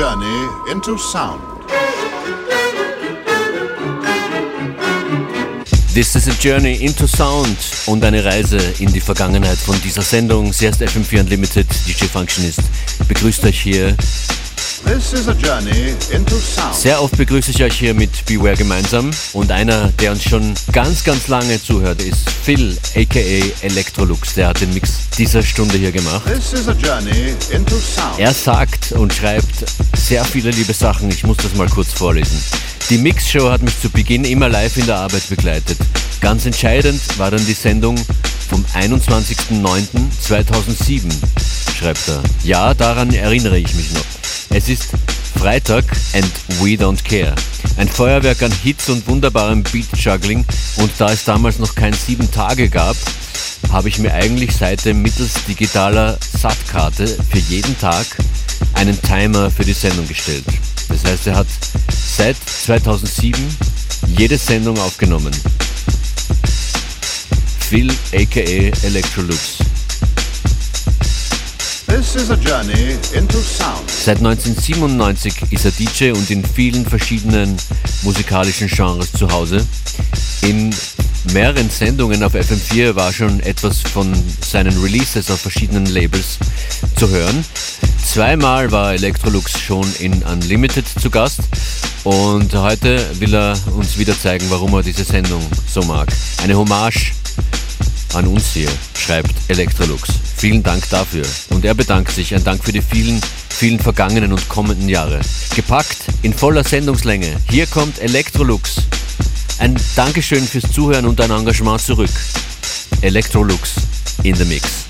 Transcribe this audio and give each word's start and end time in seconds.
journey 0.00 0.48
into 0.70 0.96
sound. 0.96 1.42
This 5.92 6.16
is 6.16 6.26
a 6.26 6.32
journey 6.40 6.82
into 6.82 7.06
sound 7.06 7.58
und 7.84 8.02
eine 8.02 8.24
Reise 8.24 8.56
in 8.78 8.90
die 8.94 9.00
Vergangenheit 9.02 9.58
von 9.58 9.78
dieser 9.82 10.00
Sendung. 10.00 10.54
Sie 10.54 10.66
heißt 10.66 10.80
FM4 10.80 11.20
Unlimited, 11.20 11.66
DJ 11.86 12.06
Functionist. 12.06 12.62
Begrüßt 13.08 13.44
euch 13.44 13.60
hier. 13.60 13.94
This 14.84 15.12
is 15.12 15.28
a 15.28 15.34
journey 15.34 15.94
into 16.10 16.36
sound. 16.36 16.74
Sehr 16.74 17.00
oft 17.02 17.16
begrüße 17.16 17.50
ich 17.50 17.62
euch 17.62 17.78
hier 17.78 17.92
mit 17.94 18.24
Beware 18.24 18.56
gemeinsam 18.56 19.10
und 19.34 19.52
einer, 19.52 19.92
der 20.00 20.12
uns 20.12 20.24
schon 20.24 20.54
ganz, 20.72 21.04
ganz 21.04 21.28
lange 21.28 21.62
zuhört, 21.62 22.02
ist 22.02 22.28
Phil, 22.30 22.76
aka 22.96 23.20
Electrolux. 23.60 24.34
Der 24.34 24.48
hat 24.48 24.60
den 24.60 24.72
Mix 24.72 25.10
dieser 25.18 25.42
Stunde 25.42 25.76
hier 25.76 25.92
gemacht. 25.92 26.22
This 26.24 26.52
is 26.54 26.68
a 26.68 26.72
journey 26.72 27.34
into 27.52 27.76
sound. 27.76 28.18
Er 28.18 28.32
sagt 28.32 28.92
und 28.92 29.12
schreibt 29.12 29.66
sehr 30.10 30.24
viele 30.24 30.50
liebe 30.50 30.74
Sachen. 30.74 31.08
Ich 31.08 31.22
muss 31.22 31.36
das 31.36 31.54
mal 31.54 31.68
kurz 31.68 31.92
vorlesen. 31.92 32.36
Die 32.88 32.98
Mixshow 32.98 33.48
hat 33.48 33.62
mich 33.62 33.80
zu 33.80 33.88
Beginn 33.90 34.24
immer 34.24 34.48
live 34.48 34.76
in 34.76 34.86
der 34.86 34.96
Arbeit 34.96 35.28
begleitet. 35.28 35.78
Ganz 36.20 36.46
entscheidend 36.46 37.00
war 37.16 37.30
dann 37.30 37.46
die 37.46 37.52
Sendung 37.52 37.94
vom 38.48 38.64
21.09.2007, 38.74 41.12
schreibt 41.78 42.08
er. 42.08 42.24
Ja, 42.42 42.74
daran 42.74 43.14
erinnere 43.14 43.58
ich 43.58 43.72
mich 43.76 43.92
noch. 43.92 44.04
Es 44.48 44.68
ist 44.68 44.88
Freitag 45.38 45.84
and 46.12 46.28
we 46.58 46.70
don't 46.70 47.04
care. 47.04 47.36
Ein 47.76 47.86
Feuerwerk 47.86 48.42
an 48.42 48.50
Hits 48.64 48.88
und 48.88 49.06
wunderbarem 49.06 49.62
Beat-Juggling 49.62 50.44
und 50.78 50.90
da 50.98 51.12
es 51.12 51.22
damals 51.22 51.60
noch 51.60 51.76
kein 51.76 51.92
sieben 51.92 52.28
Tage 52.32 52.68
gab, 52.68 52.96
habe 53.70 53.88
ich 53.88 54.00
mir 54.00 54.12
eigentlich 54.12 54.56
seitdem 54.56 55.02
mittels 55.02 55.34
digitaler 55.46 56.18
SAT-Karte 56.36 57.06
für 57.06 57.38
jeden 57.38 57.78
Tag 57.78 58.06
einen 58.74 59.00
Timer 59.02 59.50
für 59.50 59.64
die 59.64 59.72
Sendung 59.72 60.06
gestellt. 60.06 60.44
Das 60.88 61.04
heißt, 61.04 61.26
er 61.28 61.36
hat 61.36 61.46
seit 62.16 62.36
2007 62.36 63.38
jede 64.16 64.38
Sendung 64.38 64.78
aufgenommen. 64.78 65.32
Phil 67.68 67.92
aka 68.12 68.72
Electrolux. 68.82 69.58
This 71.86 72.14
is 72.14 72.30
a 72.30 72.36
journey 72.36 72.96
into 73.12 73.38
sound. 73.38 73.90
Seit 73.90 74.18
1997 74.18 75.34
ist 75.50 75.64
er 75.64 75.70
DJ 75.72 76.10
und 76.12 76.30
in 76.30 76.44
vielen 76.44 76.86
verschiedenen 76.86 77.56
musikalischen 78.02 78.68
Genres 78.68 79.12
zu 79.12 79.30
Hause. 79.30 79.66
In 80.42 80.74
mehreren 81.32 81.68
Sendungen 81.68 82.22
auf 82.22 82.34
FM4 82.34 82.94
war 82.94 83.12
schon 83.12 83.40
etwas 83.40 83.80
von 83.80 84.12
seinen 84.40 84.76
Releases 84.80 85.30
auf 85.30 85.40
verschiedenen 85.40 85.86
Labels 85.86 86.38
zu 86.96 87.08
hören. 87.08 87.44
Zweimal 88.10 88.72
war 88.72 88.92
Electrolux 88.92 89.56
schon 89.56 89.86
in 90.00 90.24
Unlimited 90.24 90.84
zu 90.84 91.10
Gast 91.10 91.42
und 92.02 92.52
heute 92.54 93.06
will 93.20 93.32
er 93.32 93.56
uns 93.76 93.98
wieder 93.98 94.18
zeigen, 94.18 94.46
warum 94.48 94.74
er 94.74 94.82
diese 94.82 95.04
Sendung 95.04 95.40
so 95.68 95.80
mag. 95.82 96.12
Eine 96.42 96.56
Hommage 96.56 97.12
an 98.14 98.26
uns 98.26 98.52
hier, 98.52 98.68
schreibt 98.98 99.30
Electrolux. 99.46 100.10
Vielen 100.36 100.60
Dank 100.60 100.90
dafür. 100.90 101.22
Und 101.50 101.64
er 101.64 101.74
bedankt 101.74 102.10
sich, 102.10 102.34
ein 102.34 102.42
Dank 102.42 102.64
für 102.64 102.72
die 102.72 102.82
vielen, 102.82 103.20
vielen 103.48 103.78
vergangenen 103.78 104.32
und 104.32 104.48
kommenden 104.48 104.88
Jahre. 104.88 105.20
Gepackt 105.54 105.98
in 106.22 106.34
voller 106.34 106.64
Sendungslänge. 106.64 107.36
Hier 107.48 107.68
kommt 107.68 108.00
Electrolux. 108.00 108.78
Ein 109.60 109.76
Dankeschön 109.94 110.42
fürs 110.48 110.68
Zuhören 110.72 111.06
und 111.06 111.20
dein 111.20 111.30
Engagement 111.30 111.80
zurück. 111.80 112.10
Electrolux 113.02 113.74
in 114.24 114.34
the 114.34 114.44
Mix. 114.46 114.89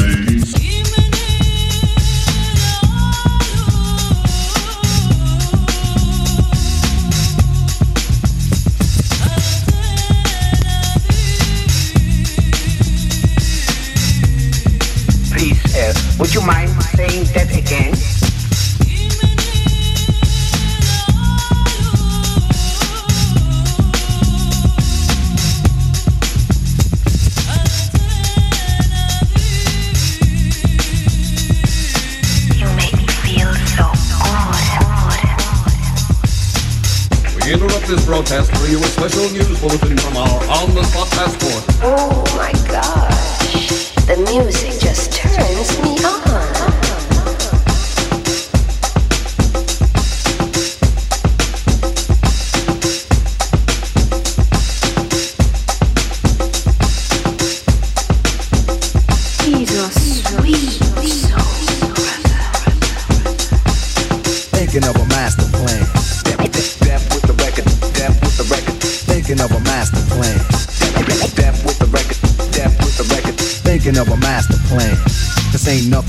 would 16.21 16.33
you 16.35 16.41
mind 16.45 16.69
saying 16.93 17.25
that 17.33 17.49
again? 17.49 17.95
You 32.55 32.67
make 32.77 32.93
me 32.95 33.07
feel 33.25 33.53
so 33.65 33.89
good. 37.25 37.43
We 37.43 37.51
interrupt 37.51 37.87
this 37.87 38.05
broadcast 38.05 38.53
to 38.53 38.59
bring 38.59 38.73
you 38.73 38.77
a 38.77 38.83
special 38.83 39.27
news 39.31 39.59
bulletin 39.59 39.97
from 39.97 40.17
our 40.17 40.43
on-the-spot 40.51 41.09
passport. 41.09 41.63
Oh 41.81 42.23
my 42.37 42.51
gosh. 42.51 42.60
The 42.60 42.60
music 44.23 44.79
just 44.79 45.13
turns 45.13 45.81
me 45.81 45.97
on. 46.05 46.20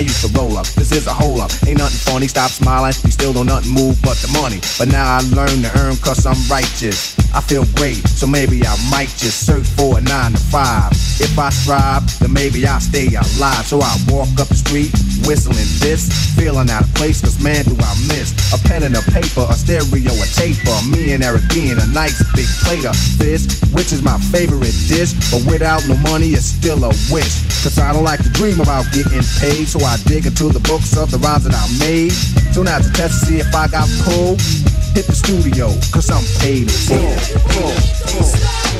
I 0.00 0.02
used 0.02 0.24
to 0.24 0.32
roll 0.32 0.56
up. 0.56 0.64
This 0.80 0.92
is 0.92 1.06
a 1.06 1.12
hole 1.12 1.42
up. 1.42 1.52
Ain't 1.68 1.76
nothing 1.76 2.00
funny. 2.00 2.26
Stop 2.26 2.50
smiling. 2.50 2.94
We 3.04 3.10
still 3.10 3.34
don't 3.34 3.44
nothing 3.44 3.74
move 3.74 4.00
but 4.00 4.16
the 4.24 4.32
money. 4.32 4.56
But 4.78 4.88
now 4.88 5.04
I 5.04 5.20
learn 5.36 5.60
to 5.60 5.70
earn 5.76 6.00
cause 6.00 6.24
I'm 6.24 6.40
righteous. 6.48 7.12
I 7.36 7.42
feel 7.42 7.68
great, 7.76 8.00
so 8.08 8.26
maybe 8.26 8.64
I 8.64 8.74
might 8.90 9.12
just 9.20 9.44
search 9.44 9.68
for 9.76 9.98
a 9.98 10.00
nine 10.00 10.32
to 10.32 10.40
five. 10.48 10.90
If 11.20 11.38
I 11.38 11.50
strive, 11.50 12.02
then 12.18 12.32
maybe 12.32 12.66
I'll 12.66 12.80
stay 12.80 13.12
alive. 13.12 13.68
So 13.68 13.82
I 13.84 13.92
walk 14.08 14.32
up 14.40 14.48
the 14.48 14.56
street, 14.56 14.90
whistling 15.26 15.70
this, 15.80 16.08
feeling 16.36 16.70
out 16.70 16.82
of 16.82 16.94
place, 16.94 17.20
cause 17.20 17.42
man, 17.42 17.64
do 17.64 17.76
I 17.78 17.94
miss 18.08 18.32
a 18.52 18.58
pen 18.66 18.82
and 18.82 18.96
a 18.96 19.02
paper, 19.10 19.46
a 19.48 19.54
stereo, 19.54 20.12
a 20.12 20.26
taper. 20.34 20.74
Me 20.90 21.12
and 21.12 21.22
Eric 21.22 21.42
being 21.50 21.78
a 21.78 21.86
nice 21.94 22.18
big 22.34 22.46
plate 22.64 22.84
of 22.84 22.96
fish, 22.96 23.46
which 23.72 23.92
is 23.92 24.02
my 24.02 24.18
favorite 24.30 24.74
dish. 24.88 25.14
But 25.30 25.46
without 25.46 25.86
no 25.88 25.96
money, 25.98 26.34
it's 26.34 26.46
still 26.46 26.82
a 26.84 26.92
wish. 27.10 27.46
Cause 27.62 27.78
I 27.78 27.92
don't 27.92 28.04
like 28.04 28.22
to 28.22 28.30
dream 28.30 28.60
about 28.60 28.86
getting 28.92 29.22
paid, 29.38 29.68
so 29.68 29.80
I 29.80 29.96
dig 30.06 30.26
into 30.26 30.48
the 30.48 30.60
books 30.60 30.96
of 30.96 31.10
the 31.10 31.18
rhymes 31.18 31.44
that 31.44 31.54
I 31.54 31.66
made. 31.78 32.12
So 32.52 32.66
out 32.66 32.82
to 32.82 32.92
test 32.92 33.20
to 33.20 33.26
see 33.26 33.38
if 33.38 33.54
I 33.54 33.68
got 33.68 33.88
pulled, 34.02 34.40
hit 34.94 35.06
the 35.06 35.14
studio, 35.14 35.68
cause 35.92 36.10
I'm 36.10 36.24
paid 36.40 36.70
full. 36.70 37.14
full, 37.54 38.79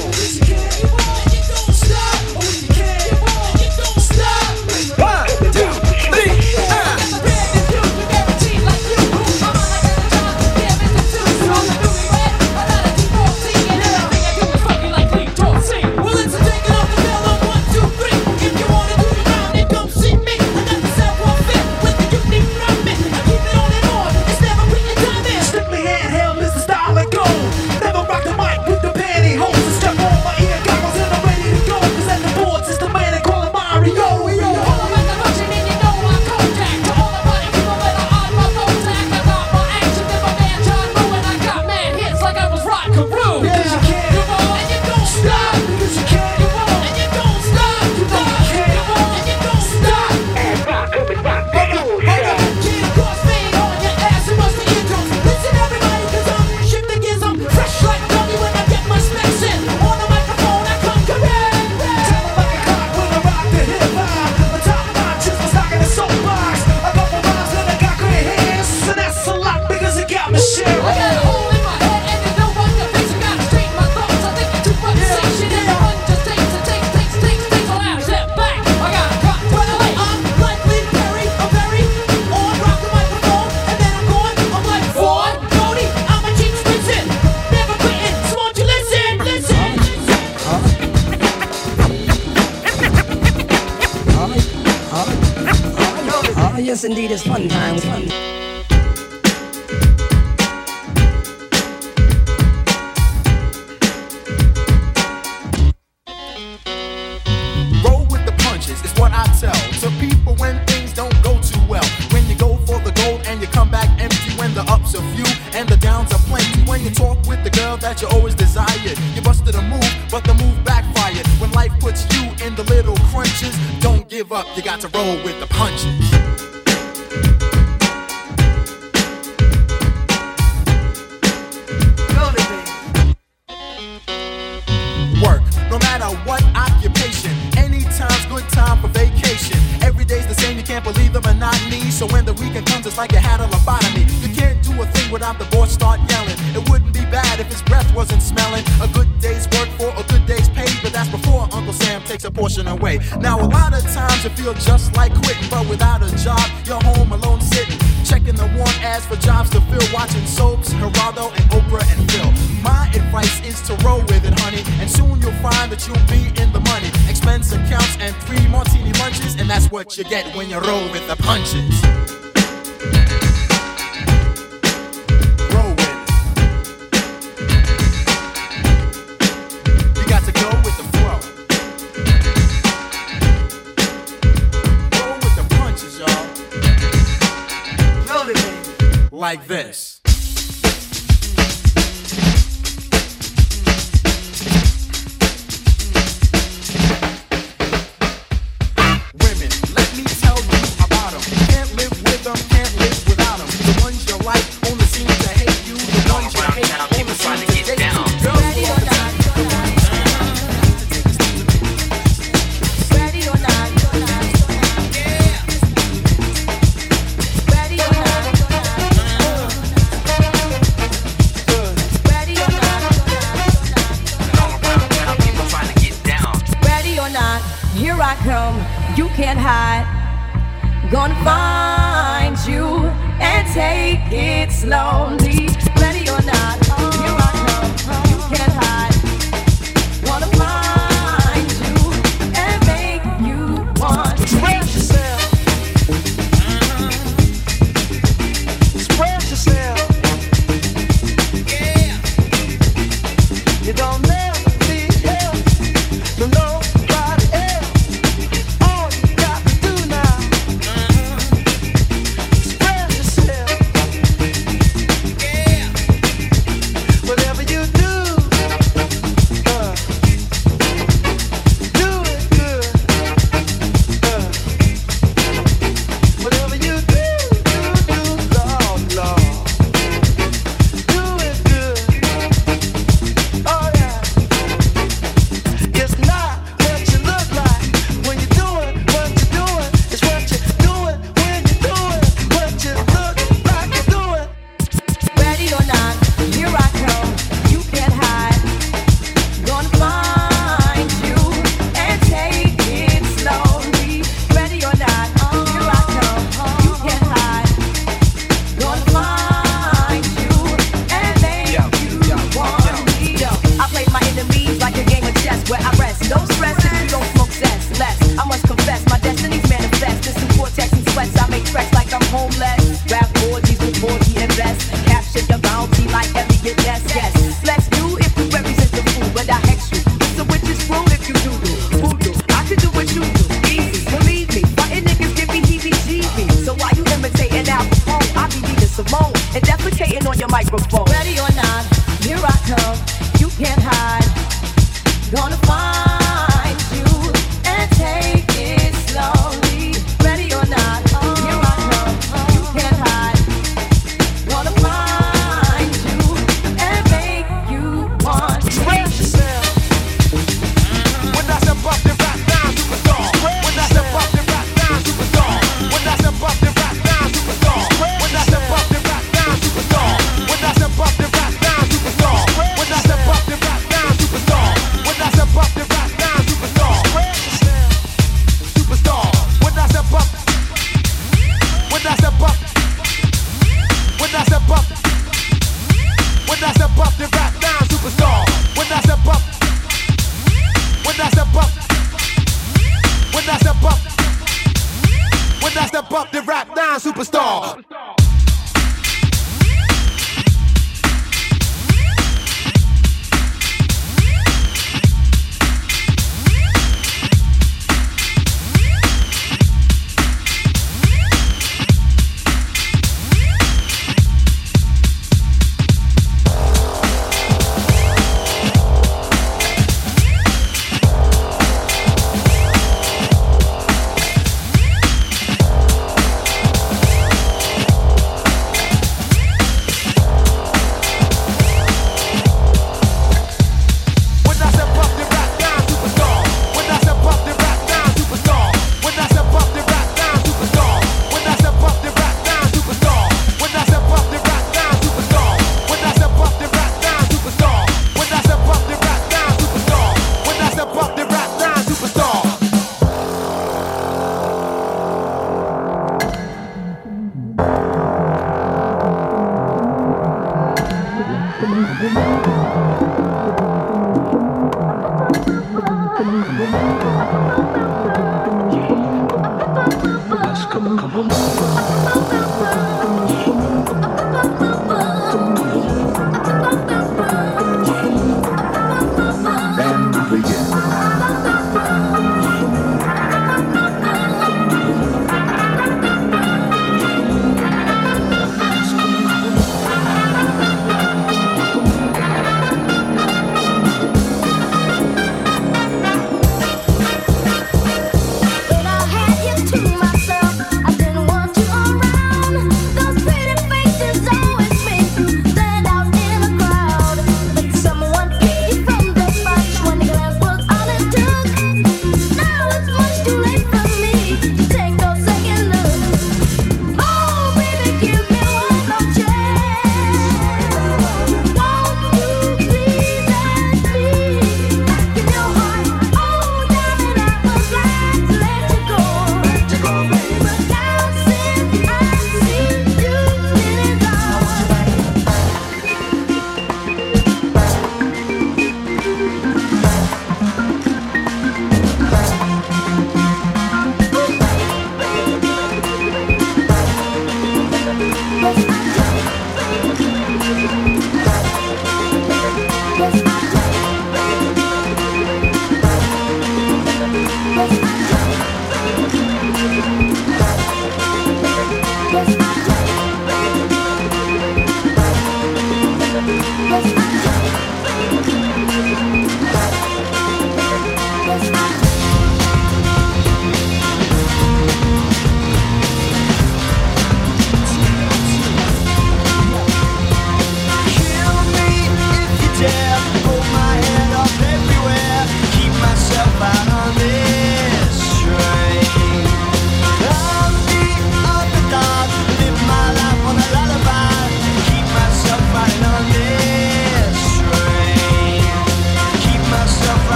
that 117.81 118.03
you 118.03 118.09
always 118.09 118.35
desired. 118.35 118.99
You 119.15 119.23
busted 119.23 119.55
a 119.55 119.63
move, 119.63 119.93
but 120.11 120.25
the 120.25 120.35
move 120.35 120.65
backfired. 120.65 121.27
When 121.41 121.51
life 121.53 121.73
puts 121.81 122.05
you 122.15 122.31
in 122.47 122.55
the 122.55 122.65
little 122.65 122.97
crunches, 123.11 123.57
don't 123.81 124.09
give 124.09 124.33
up, 124.33 124.47
you 124.57 124.63
got 124.63 124.81
to 124.81 124.89
roll 124.89 125.17
with 125.25 125.27
it. 125.27 125.30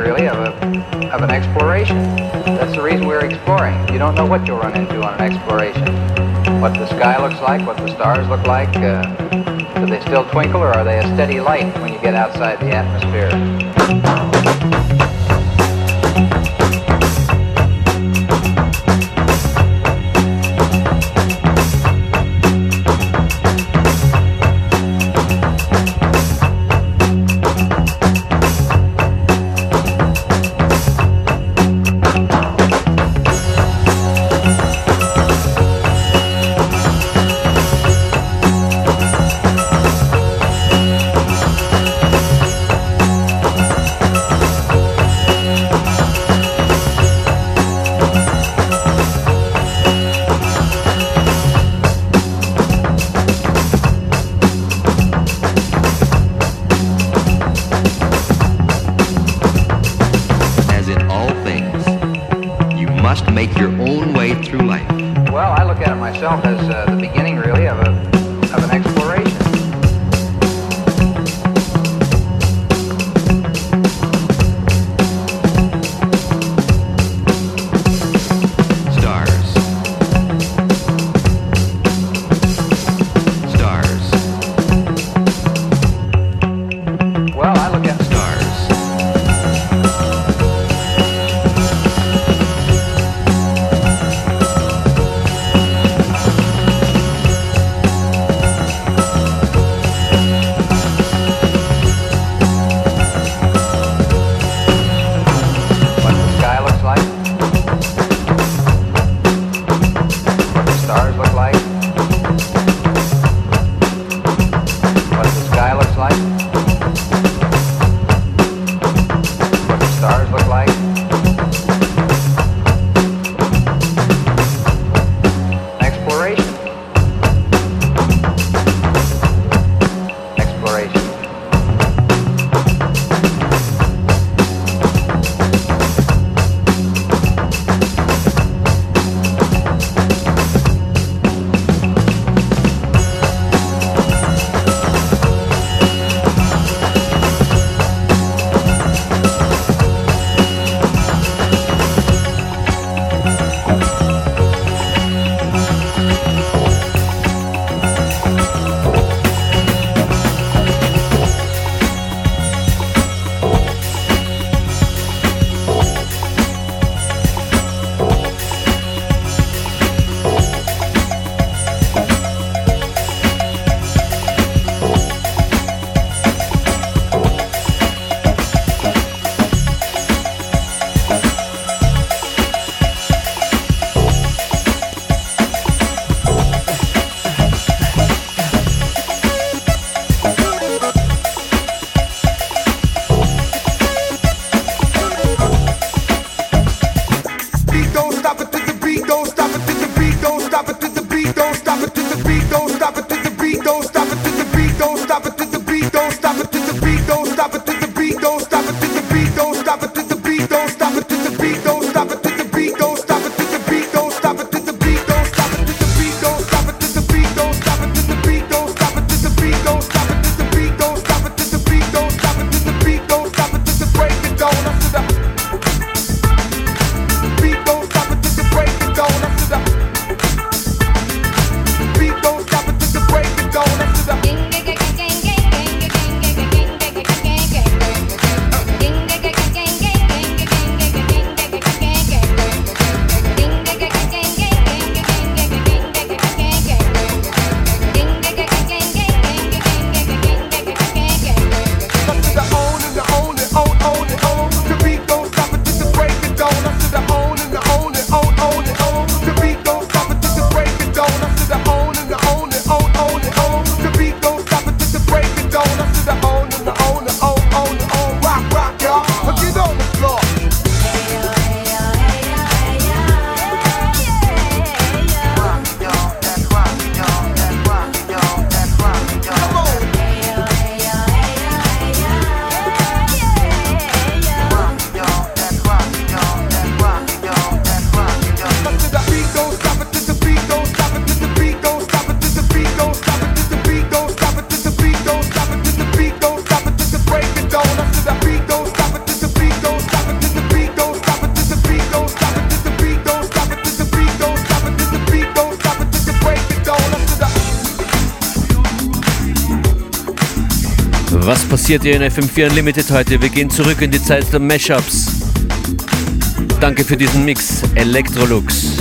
really, 0.00 0.26
of, 0.26 0.38
a, 0.38 1.12
of 1.12 1.22
an 1.22 1.30
exploration. 1.30 2.16
That's 2.16 2.72
the 2.72 2.82
reason 2.82 3.06
we're 3.06 3.24
exploring. 3.24 3.76
You 3.92 3.98
don't 3.98 4.14
know 4.14 4.26
what 4.26 4.46
you'll 4.46 4.58
run 4.58 4.76
into 4.76 5.02
on 5.02 5.14
an 5.20 5.32
exploration. 5.32 5.84
What 6.60 6.74
the 6.74 6.86
sky 6.86 7.20
looks 7.20 7.40
like, 7.42 7.66
what 7.66 7.76
the 7.76 7.88
stars 7.88 8.26
look 8.28 8.46
like. 8.46 8.74
Uh, 8.76 9.02
do 9.78 9.86
they 9.86 10.00
still 10.00 10.28
twinkle, 10.30 10.60
or 10.60 10.68
are 10.68 10.84
they 10.84 10.98
a 10.98 11.02
steady 11.14 11.40
light 11.40 11.74
when 11.80 11.92
you 11.92 12.00
get 12.00 12.14
outside 12.14 12.60
the 12.60 12.70
atmosphere? 12.70 13.30
it 202.80 202.98
up 202.98 203.08
the 203.08 203.19
Was 311.30 311.44
passiert 311.44 311.84
hier 311.84 311.94
in 311.94 312.02
FM4 312.02 312.48
Unlimited 312.48 312.90
heute? 312.90 313.22
Wir 313.22 313.28
gehen 313.28 313.48
zurück 313.48 313.80
in 313.82 313.92
die 313.92 314.02
Zeit 314.02 314.32
der 314.32 314.40
Mashups. 314.40 315.12
Danke 316.60 316.82
für 316.84 316.96
diesen 316.96 317.24
Mix, 317.24 317.62
Electrolux. 317.76 318.78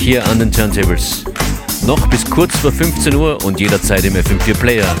Hier 0.00 0.26
an 0.26 0.40
den 0.40 0.50
Turntables. 0.50 1.22
Noch 1.86 2.04
bis 2.08 2.28
kurz 2.28 2.56
vor 2.56 2.72
15 2.72 3.14
Uhr 3.14 3.38
und 3.44 3.60
jederzeit 3.60 4.04
im 4.04 4.14
FM4 4.14 4.54
Player. 4.54 4.96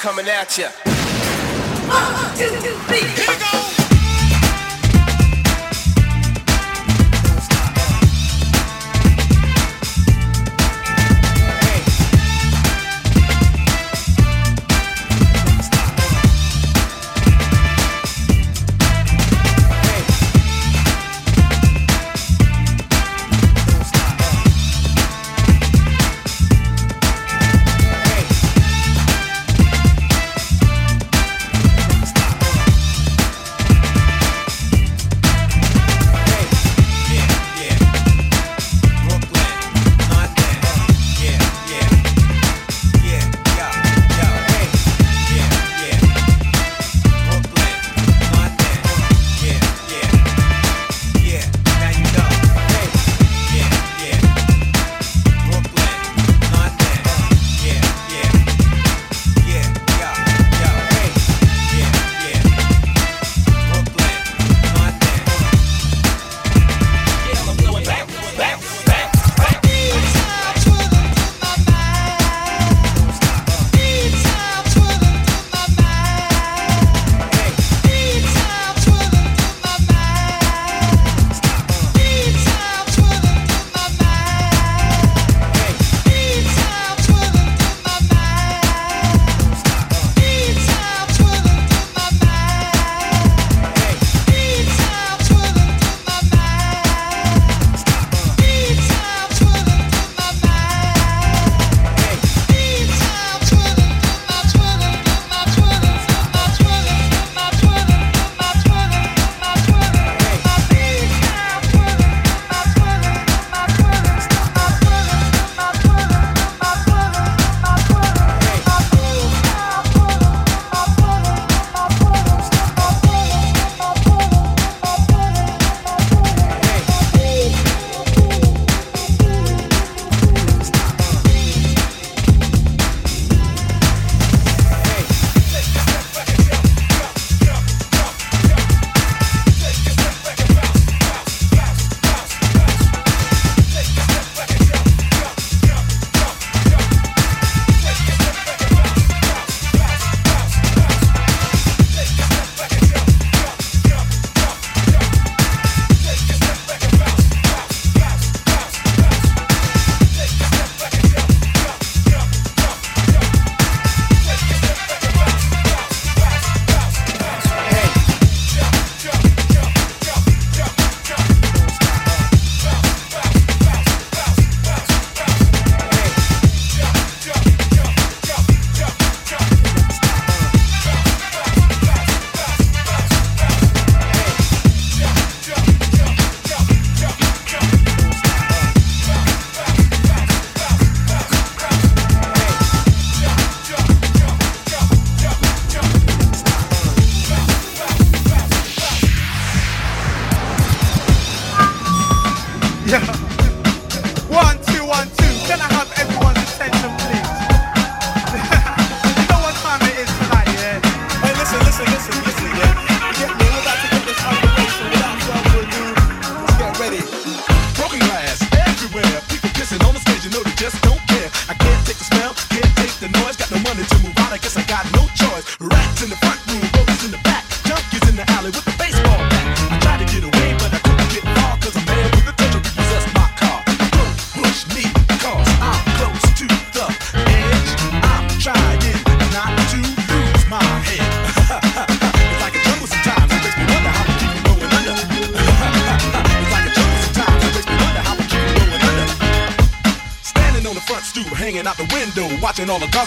Coming 0.00 0.28
at 0.28 0.56
you. 0.56 0.64
One, 0.64 2.34
two, 2.34 2.48
three, 2.48 2.89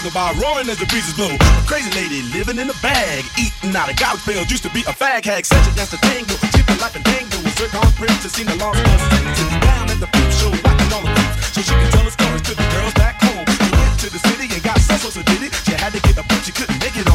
caused 0.00 0.14
by 0.14 0.32
roaring 0.42 0.68
as 0.68 0.78
the 0.78 0.86
breezes 0.86 1.14
blow. 1.14 1.30
Crazy 1.70 1.90
lady 1.94 2.22
living 2.34 2.58
in 2.58 2.68
a 2.68 2.78
bag, 2.82 3.22
eating 3.38 3.74
out 3.76 3.90
of 3.90 3.96
garbage 3.96 4.24
pails. 4.26 4.50
Used 4.50 4.64
to 4.64 4.70
be 4.70 4.80
a 4.90 4.94
fag 4.94 5.24
hag, 5.24 5.46
such 5.46 5.66
a 5.70 5.74
dance 5.76 5.94
tango, 6.02 6.34
chipping 6.50 6.78
like 6.82 6.96
a 6.98 7.02
tango. 7.02 7.38
Circa 7.54 7.78
on 7.78 7.92
prince 7.94 8.22
to 8.22 8.28
sing 8.28 8.46
the 8.46 8.56
long 8.56 8.74
down 8.74 9.86
at 9.90 9.98
the 10.02 10.08
peep 10.10 10.30
show, 10.34 10.50
watching 10.66 10.90
all 10.90 11.02
the 11.06 11.14
peeps, 11.14 11.54
so 11.54 11.60
she 11.62 11.74
can 11.78 11.90
tell 11.92 12.04
her 12.04 12.10
stories 12.10 12.42
to 12.42 12.54
the 12.58 12.66
girls 12.74 12.94
back 12.94 13.22
home. 13.22 13.46
She 13.46 13.70
went 13.70 13.94
to 14.02 14.08
the 14.10 14.18
city 14.18 14.46
and 14.54 14.62
got 14.62 14.78
so 14.80 15.10
so 15.10 15.22
did 15.22 15.42
it. 15.46 15.54
She 15.62 15.72
had 15.72 15.92
to 15.92 16.00
get 16.00 16.18
a 16.18 16.24
punch, 16.26 16.44
she 16.46 16.52
couldn't 16.52 16.78
make 16.80 16.96
it. 16.96 17.13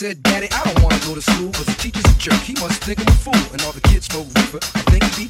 said, 0.00 0.22
Daddy, 0.22 0.48
I 0.50 0.64
don't 0.64 0.82
wanna 0.82 0.98
go 1.04 1.14
to 1.14 1.20
school, 1.20 1.52
cause 1.52 1.66
the 1.66 1.76
teacher's 1.76 2.08
a 2.08 2.16
jerk. 2.16 2.40
He 2.40 2.54
must 2.54 2.82
think 2.82 3.00
I'm 3.00 3.08
a 3.08 3.18
fool. 3.20 3.44
And 3.52 3.60
all 3.60 3.72
the 3.72 3.82
kids 3.82 4.06
smoke 4.06 4.28
reefer. 4.34 4.56
I 4.72 4.80
think 4.88 5.04
he 5.12 5.28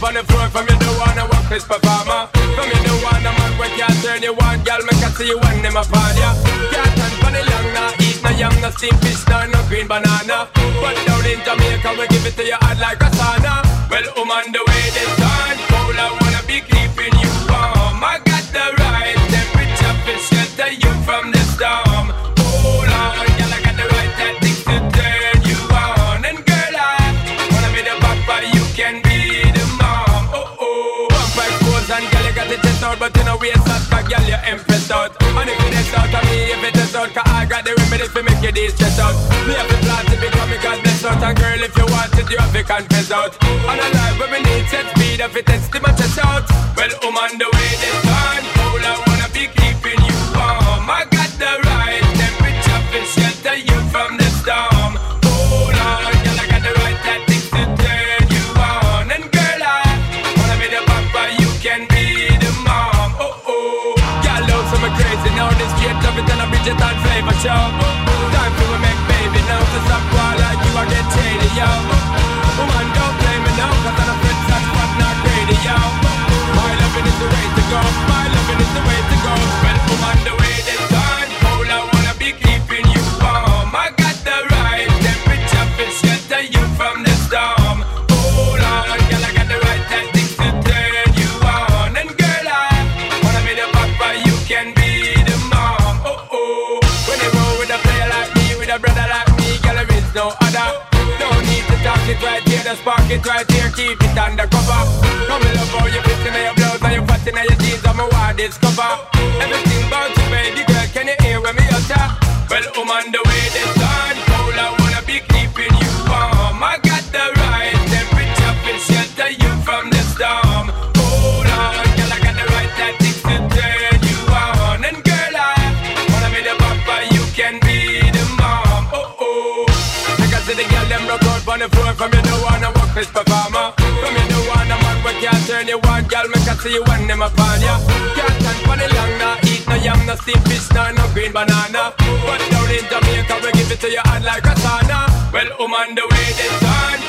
up 0.00 0.08
on 0.08 0.14
the 0.14 0.24
floor 0.24 0.48
from 0.48 0.64
you 0.64 0.76
the 0.80 0.92
one 0.96 1.18
I 1.18 1.24
walk 1.28 1.46
this 1.48 1.64
performer. 1.64 2.28
From 2.56 2.68
you 2.72 2.80
the 2.88 2.94
one 3.04 3.20
a 3.20 3.32
man 3.36 3.52
when 3.60 3.70
can't 3.76 3.92
turn 4.00 4.22
you 4.22 4.32
on, 4.32 4.64
girl, 4.64 4.80
make 4.88 5.04
I 5.04 5.10
see 5.12 5.28
you 5.28 5.38
when 5.38 5.60
them 5.62 5.76
upon 5.76 6.16
ya. 6.16 6.32
Can't 6.72 6.92
stand 6.96 7.16
for 7.20 7.30
the 7.30 7.42
long, 7.44 7.68
nah, 7.76 7.92
eat 8.00 8.18
no 8.24 8.30
young, 8.32 8.56
no 8.64 8.70
steam 8.70 8.96
fish, 9.04 9.20
nah, 9.28 9.44
no 9.46 9.60
green 9.68 9.86
banana. 9.86 10.48
But 10.80 10.96
down 11.04 11.24
in 11.28 11.40
Jamaica, 11.44 11.90
we 12.00 12.08
give 12.08 12.24
it 12.24 12.34
to 12.40 12.44
you 12.44 12.56
hot 12.64 12.80
like 12.80 13.02
a 13.04 13.10
sauna. 13.12 13.60
Well, 13.92 14.06
um, 14.16 14.30
on 14.32 14.48
the 14.52 14.62
way 14.64 14.84
this 14.96 15.12
time, 15.20 15.58
cold, 15.68 15.96
I 15.96 16.08
wanna 16.16 16.42
be 16.48 16.64
keeping 16.64 17.14
you 17.20 17.32
warm. 17.52 18.00
I 18.00 18.16
got 18.24 18.44
the 18.56 18.66
right 18.80 19.20
temperature, 19.28 19.96
fish, 20.08 20.28
to 20.56 20.66
you 20.80 20.92
from 21.04 21.30
the 21.32 21.42
storm. 21.52 21.89
girl, 34.10 34.26
you 34.26 34.38
empress 34.42 34.90
out. 34.90 35.14
And 35.22 35.48
if 35.48 35.58
you 35.62 35.70
test 35.70 35.94
out 35.94 36.10
of 36.10 36.22
me, 36.26 36.50
if 36.50 36.62
it 36.66 36.76
is 36.76 36.94
out, 36.94 37.10
cause 37.14 37.30
I 37.30 37.46
got 37.46 37.64
the 37.64 37.72
remedy 37.78 38.06
for 38.10 38.22
make 38.22 38.42
you 38.42 38.50
this 38.50 38.74
stress 38.74 38.98
out. 38.98 39.14
Me 39.46 39.54
have 39.54 39.70
the 39.70 39.78
plan 39.86 40.04
to 40.10 40.16
become 40.18 40.50
a 40.50 40.58
godless 40.58 41.04
out. 41.04 41.22
And 41.22 41.38
girl, 41.38 41.62
if 41.62 41.76
you 41.78 41.86
want 41.86 42.18
it, 42.18 42.26
you 42.30 42.38
have 42.38 42.52
to 42.52 42.62
confess 42.64 43.10
out. 43.10 43.32
And 43.40 43.78
a 43.78 43.88
life 43.94 44.18
where 44.18 44.30
we 44.34 44.42
need 44.42 44.66
set 44.66 44.90
speed, 44.90 45.20
if 45.22 45.36
it 45.36 45.48
is, 45.48 45.70
the 45.70 45.78
match 45.80 46.18
out. 46.18 46.44
Well, 46.74 46.90
um, 47.06 47.38
the 47.38 47.46
way, 47.46 47.70
this 47.78 48.09
tchau. 67.42 67.79
There's 100.12 100.24
no 100.24 100.34
other. 100.40 100.86
No 101.18 101.30
need 101.40 101.64
to 101.66 101.76
talk 101.82 102.00
it 102.08 102.22
right 102.22 102.42
here, 102.48 102.62
the 102.62 102.74
spark 102.76 103.10
it 103.10 103.24
right 103.26 103.50
here, 103.50 103.70
keep 103.70 104.02
it 104.02 104.18
undercover. 104.18 104.82
Come 105.26 105.42
in 105.42 105.54
love 105.56 105.68
how 105.68 105.86
you 105.86 106.00
fit 106.02 106.26
in 106.26 106.34
your 106.34 106.54
blouse 106.54 106.82
and 106.82 106.94
you 106.94 107.06
fat 107.06 107.26
in 107.26 107.34
your 107.34 107.58
jeans, 107.58 107.84
I'm 107.84 108.00
a 108.00 108.08
wild 108.08 108.36
discover. 108.36 108.90
Everything 109.40 109.86
about 109.86 110.10
you, 110.16 110.26
baby 110.30 110.64
girl, 110.66 110.86
can 110.92 111.06
you 111.08 111.16
hear 111.20 111.40
when 111.40 111.54
me 111.56 111.64
utter? 111.70 112.06
Well, 112.50 112.64
I'm 112.74 112.90
on 112.90 113.12
the 113.12 113.20
way 113.26 113.44
this 113.54 113.74
time, 113.78 114.29
wanna 132.94 133.06
performer. 133.06 133.72
From 133.76 134.14
you 134.16 134.26
don't 134.28 134.48
wanna 134.48 134.76
man 134.82 134.98
we 135.04 135.12
can't 135.20 135.46
turn 135.46 135.68
you 135.68 135.78
on, 135.78 136.04
girl. 136.04 136.26
Make 136.28 136.48
I 136.48 136.54
see 136.56 136.74
you 136.74 136.82
when 136.84 137.06
them 137.06 137.22
upon 137.22 137.60
ya. 137.60 137.78
Can't 138.16 138.34
stand 138.40 138.60
for 138.66 138.76
the 138.76 138.88
long, 138.94 139.18
nah 139.18 139.36
eat 139.44 139.66
no 139.68 139.74
yam, 139.76 140.06
no 140.06 140.14
steamed 140.16 140.44
fish, 140.48 140.70
nah 140.72 140.90
no 140.90 141.06
green 141.14 141.32
banana. 141.32 141.92
But 141.98 142.40
down 142.50 142.70
in 142.70 142.84
Jamaica, 142.90 143.34
we 143.42 143.52
give 143.52 143.70
it 143.70 143.80
to 143.80 143.88
you 143.90 144.02
hot 144.04 144.22
like 144.22 144.44
a 144.44 144.54
sauna. 144.62 145.06
Well, 145.32 145.50
on 145.62 145.94
the 145.94 146.02
way 146.10 146.26
this 146.34 146.54
time, 146.60 146.99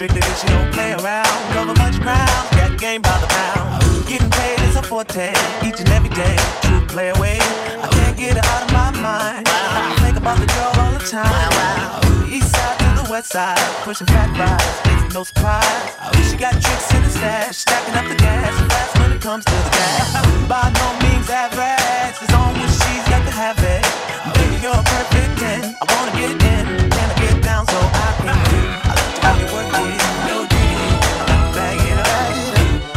Strictly 0.00 0.22
bitch, 0.22 0.40
she 0.40 0.46
don't 0.46 0.72
play 0.72 0.92
around. 0.92 1.28
Cover 1.52 1.74
much 1.74 2.00
ground, 2.00 2.48
got 2.56 2.72
game 2.78 3.02
by 3.02 3.12
the 3.20 3.26
pound. 3.26 3.84
Getting 4.08 4.30
paid 4.30 4.58
is 4.60 4.76
a 4.76 4.82
forte, 4.82 5.28
each 5.60 5.78
and 5.78 5.90
every 5.90 6.08
day. 6.08 6.36
True 6.62 6.80
play 6.86 7.10
away, 7.10 7.36
I 7.36 7.86
can't 7.92 8.16
get 8.16 8.32
her 8.32 8.46
out 8.48 8.62
of 8.64 8.72
my 8.72 8.90
mind. 8.96 9.44
I 9.46 9.94
think 10.00 10.16
about 10.16 10.38
the 10.40 10.46
girl 10.46 10.72
all 10.80 10.92
the 10.96 11.04
time. 11.04 12.32
East 12.32 12.48
side 12.48 12.78
to 12.80 13.04
the 13.04 13.10
west 13.10 13.28
side, 13.28 13.60
pushing 13.84 14.06
fat 14.06 14.32
rides, 14.40 15.04
it's 15.04 15.12
no 15.12 15.22
surprise. 15.22 15.92
She 16.30 16.38
got 16.38 16.52
tricks 16.52 16.94
in 16.94 17.02
the 17.02 17.10
stash, 17.10 17.58
stacking 17.58 17.92
up 17.92 18.08
the 18.08 18.16
gas, 18.16 18.56
fast 18.72 18.98
when 19.00 19.12
it 19.12 19.20
comes 19.20 19.44
to 19.44 19.52
the 19.52 19.68
gas. 19.68 20.16
By 20.48 20.72
no 20.80 20.86
means 21.04 21.28
average, 21.28 22.16
as 22.24 22.30
long 22.32 22.56
as 22.56 22.72
she's 22.72 23.04
got 23.12 23.22
to 23.28 23.32
have 23.36 23.58
it. 23.60 24.39
Baby, 24.60 24.72
you're 24.74 24.84
perfect 24.84 25.38
10. 25.38 25.76
I 25.80 25.84
wanna 25.88 26.12
get 26.12 26.36
in, 26.36 26.66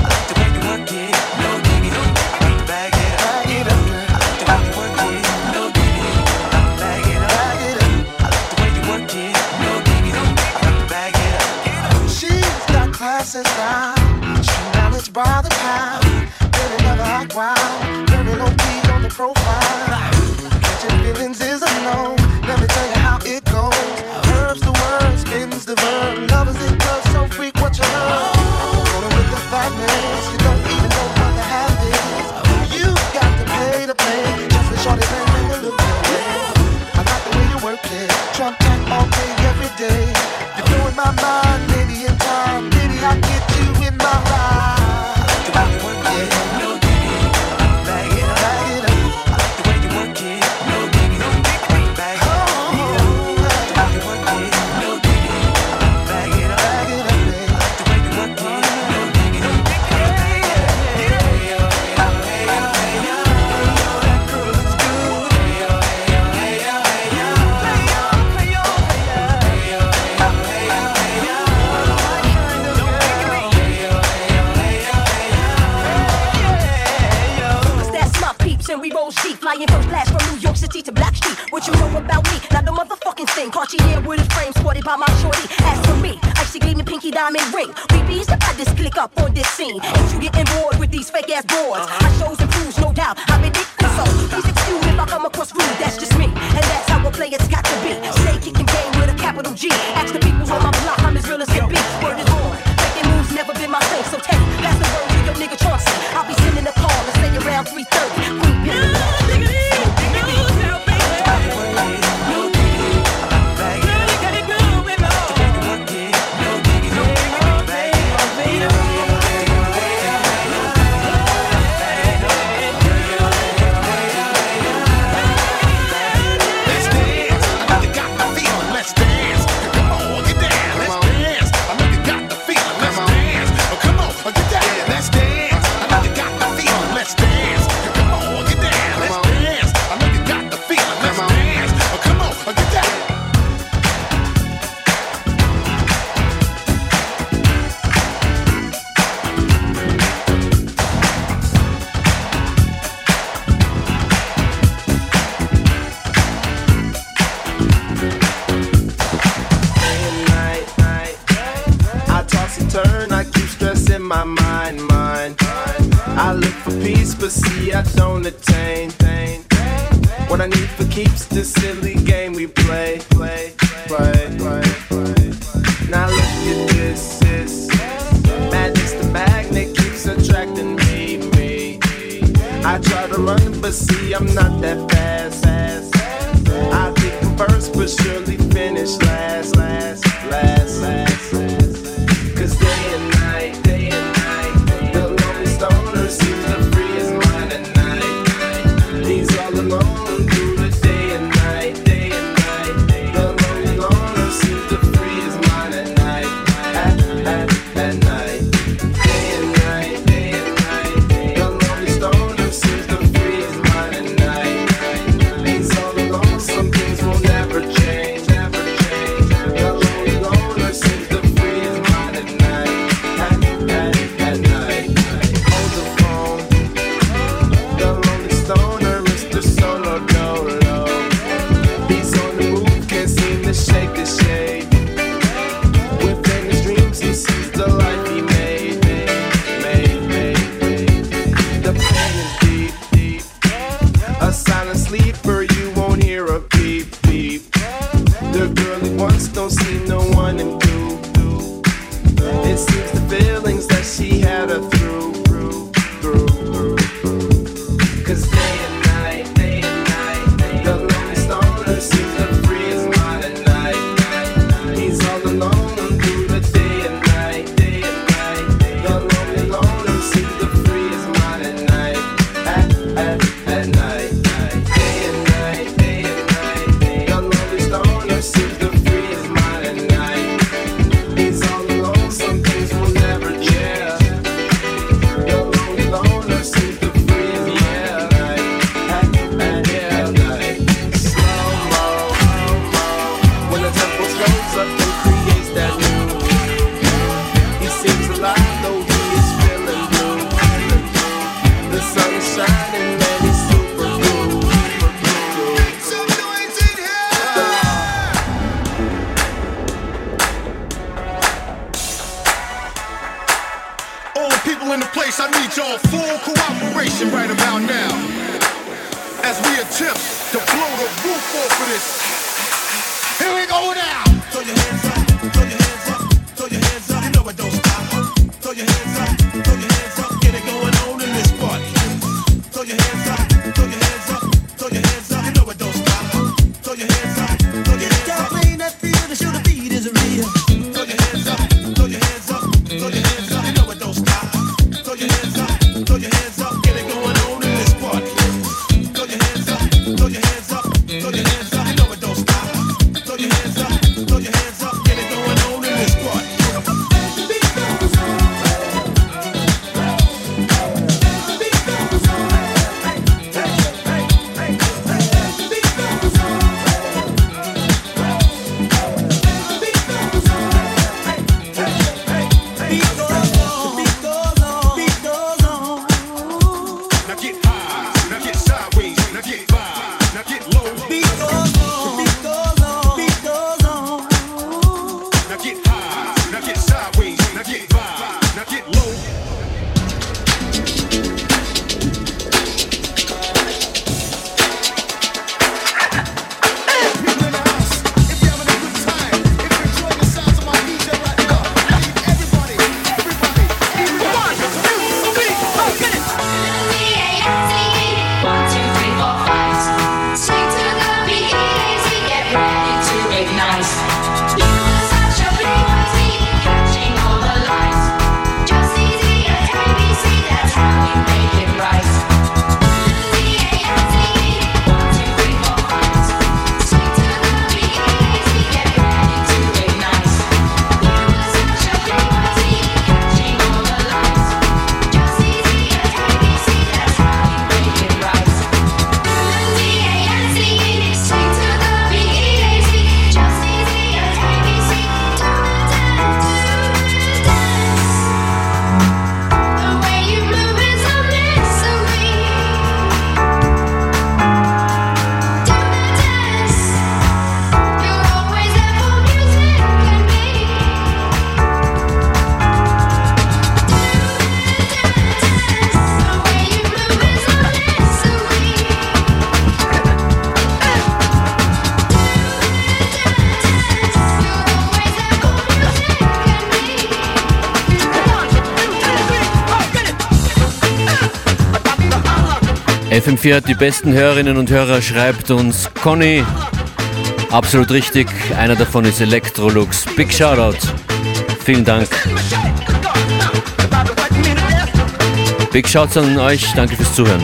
like 0.04 0.28
the 0.28 0.34
way 0.40 0.50
you 0.52 0.60
work 0.68 0.92
it, 0.92 1.16
no. 1.40 1.48
I 1.48 2.40
like 2.44 2.60
to 2.60 2.66
bag 2.68 2.94
it 2.94 3.16
bag 3.24 3.50
it 3.50 3.68
up. 3.72 3.84
I 4.10 4.20
like 4.20 4.36
the 4.40 4.48
way 4.50 4.92
you 4.92 5.00
work 5.00 5.24
it, 5.24 5.32
no. 5.54 5.64
I 5.64 6.54
like 6.54 6.68
to 6.68 6.84
bag 6.84 7.08
it 7.08 7.80
up. 7.80 7.96
I 8.20 8.28
like 8.34 8.48
the 8.50 8.56
way 8.60 8.70
you 8.76 8.84
work 8.92 9.14
it, 9.16 9.32
no. 9.64 9.72
I 10.36 10.68
like 10.68 10.80
to 10.80 10.88
bag 10.92 11.16
it 11.16 11.34
up. 11.40 12.10
She's 12.10 12.60
got 12.74 12.88
class 12.92 13.36
and 13.36 13.48
style. 13.48 13.96
She 14.44 14.60
managed 14.76 15.14
by 15.14 15.42
the 15.42 15.50
low 18.36 18.52
key 18.52 18.92
on 18.92 19.02
the 19.04 19.10
profile. 19.10 19.63
Feelings 21.14 21.42
is 21.42 21.62
a 21.62 22.23
thing. 83.68 83.80
Cartier 83.80 84.08
with 84.08 84.20
a 84.20 84.34
frame 84.34 84.54
sported 84.54 84.84
by 84.84 84.96
my 84.96 85.08
shorty. 85.22 85.48
As 85.64 85.80
for 85.86 85.96
me, 85.98 86.20
icy 86.38 86.60
gleaming 86.60 86.86
pinky 86.86 87.12
diamond 87.12 87.54
ring. 87.54 87.72
We 87.92 88.02
bees 88.04 88.28
the 88.28 88.38
this 88.58 88.72
click 88.74 88.98
up 88.98 89.12
on 89.22 89.34
this 89.34 89.48
scene. 89.48 89.80
Ain't 89.84 90.14
you 90.14 90.20
getting 90.20 90.46
bored 90.56 90.80
with 90.80 90.92
these 90.92 91.10
fake 91.10 91.30
ass 91.32 91.46
boards? 91.46 91.86
Uh-huh. 91.86 92.04
My 92.04 92.12
shows 92.20 92.40
and 92.40 92.52
proves, 92.52 92.78
no 92.80 92.94
doubt. 92.94 93.18
I'm 93.30 93.42
ridiculous. 93.42 93.94
So 93.96 94.04
please 94.30 94.50
excuse 94.50 94.86
if 94.86 95.00
I 95.00 95.06
come 95.06 95.26
across 95.26 95.54
rude. 95.54 95.78
That's 95.80 95.98
just 95.98 96.18
me. 96.18 96.26
And 96.26 96.64
that's 96.70 96.90
how 96.90 97.08
a 97.08 97.12
player's 97.12 97.48
got 97.48 97.64
to 97.66 97.76
be. 97.84 97.94
Stay 98.24 98.38
kicking 98.40 98.66
game 98.66 98.92
with 99.00 99.10
a 99.10 99.18
capital 99.18 99.54
G. 99.54 99.70
Ask 99.96 100.14
the 100.14 100.20
peoples 100.20 100.52
on 100.52 100.64
my 100.64 100.72
block. 100.84 101.00
I'm 101.04 101.18
as 101.18 101.28
real 101.28 101.42
as 101.42 101.50
can 101.50 101.70
be. 101.70 102.03
I 166.24 166.32
look 166.32 166.54
for 166.64 166.72
peace, 166.80 167.14
but 167.14 167.32
see, 167.32 167.74
I 167.74 167.82
don't 167.98 168.26
attain. 168.26 168.92
What 170.30 170.40
I 170.40 170.48
need 170.48 170.70
for 170.70 170.86
keeps 170.86 171.26
this 171.26 171.52
silly 171.54 171.96
game 171.96 172.32
we 172.32 172.48
play, 172.48 173.02
play, 173.10 173.54
play, 173.88 174.36
play, 174.40 174.64
play. 174.88 175.34
Now 175.90 176.08
look 176.08 176.34
at 176.54 176.70
this, 176.70 177.20
this 177.20 177.68
madness, 178.50 178.94
the 178.94 179.10
magnet 179.12 179.76
keeps 179.78 180.06
attracting 180.06 180.78
me, 180.78 181.18
me. 181.36 181.80
I 182.64 182.80
try 182.80 183.08
to 183.08 183.22
run, 183.22 183.62
but 183.62 183.74
see, 183.74 184.14
I'm 184.14 184.26
not 184.34 184.62
that 184.62 184.80
fast. 184.92 185.46
I 185.46 186.92
think 186.94 187.14
I'm 187.24 187.38
first, 187.38 187.74
but 187.74 187.90
surely 187.90 188.38
FM4 482.94 483.38
hat 483.38 483.48
die 483.48 483.56
besten 483.56 483.92
Hörerinnen 483.92 484.38
und 484.38 484.52
Hörer, 484.52 484.80
schreibt 484.80 485.32
uns 485.32 485.68
Conny. 485.82 486.24
Absolut 487.32 487.72
richtig, 487.72 488.08
einer 488.38 488.56
davon 488.56 488.86
ist 488.86 489.02
Electrolux. 489.02 489.86
Big 489.96 490.14
Shoutout. 490.14 490.60
Vielen 491.44 491.66
Dank. 491.66 491.90
Big 495.52 495.68
Shouts 495.68 495.98
an 495.98 496.20
euch, 496.20 496.54
danke 496.54 496.76
fürs 496.76 496.94
Zuhören. 496.94 497.24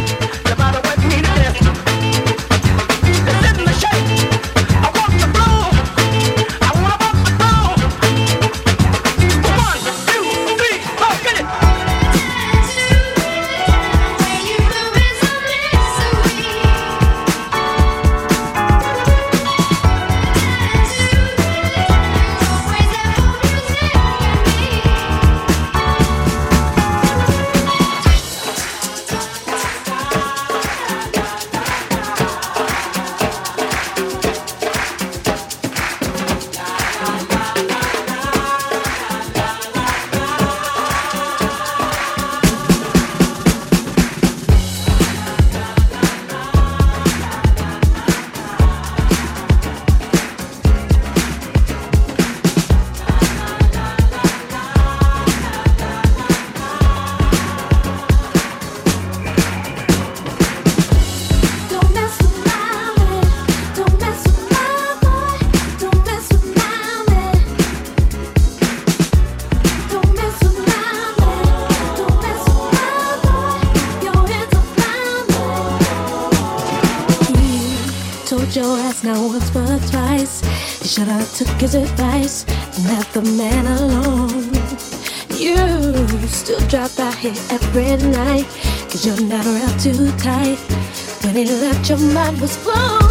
Took 81.39 81.61
his 81.61 81.75
advice 81.75 82.45
and 82.47 82.85
left 82.85 83.13
the 83.13 83.21
man 83.21 83.65
alone. 83.65 84.29
You 85.37 86.27
still 86.27 86.59
drop 86.67 86.93
by 86.97 87.11
here 87.11 87.33
every 87.49 87.95
night, 88.11 88.45
cause 88.89 89.05
you're 89.05 89.27
not 89.27 89.45
around 89.45 89.79
too 89.79 90.11
tight. 90.17 90.57
When 91.23 91.35
he 91.35 91.45
left, 91.45 91.89
your 91.89 91.99
mind 91.99 92.41
was 92.41 92.57
blown. 92.57 93.08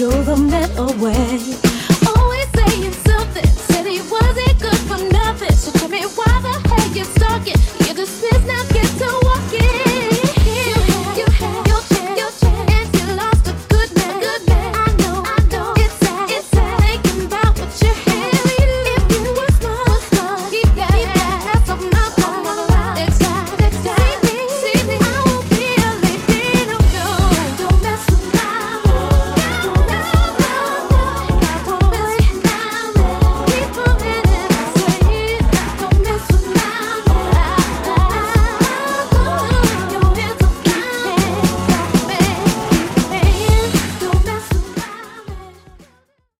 Drove 0.00 0.24
the 0.24 0.34
men 0.34 0.70
away. 0.78 1.69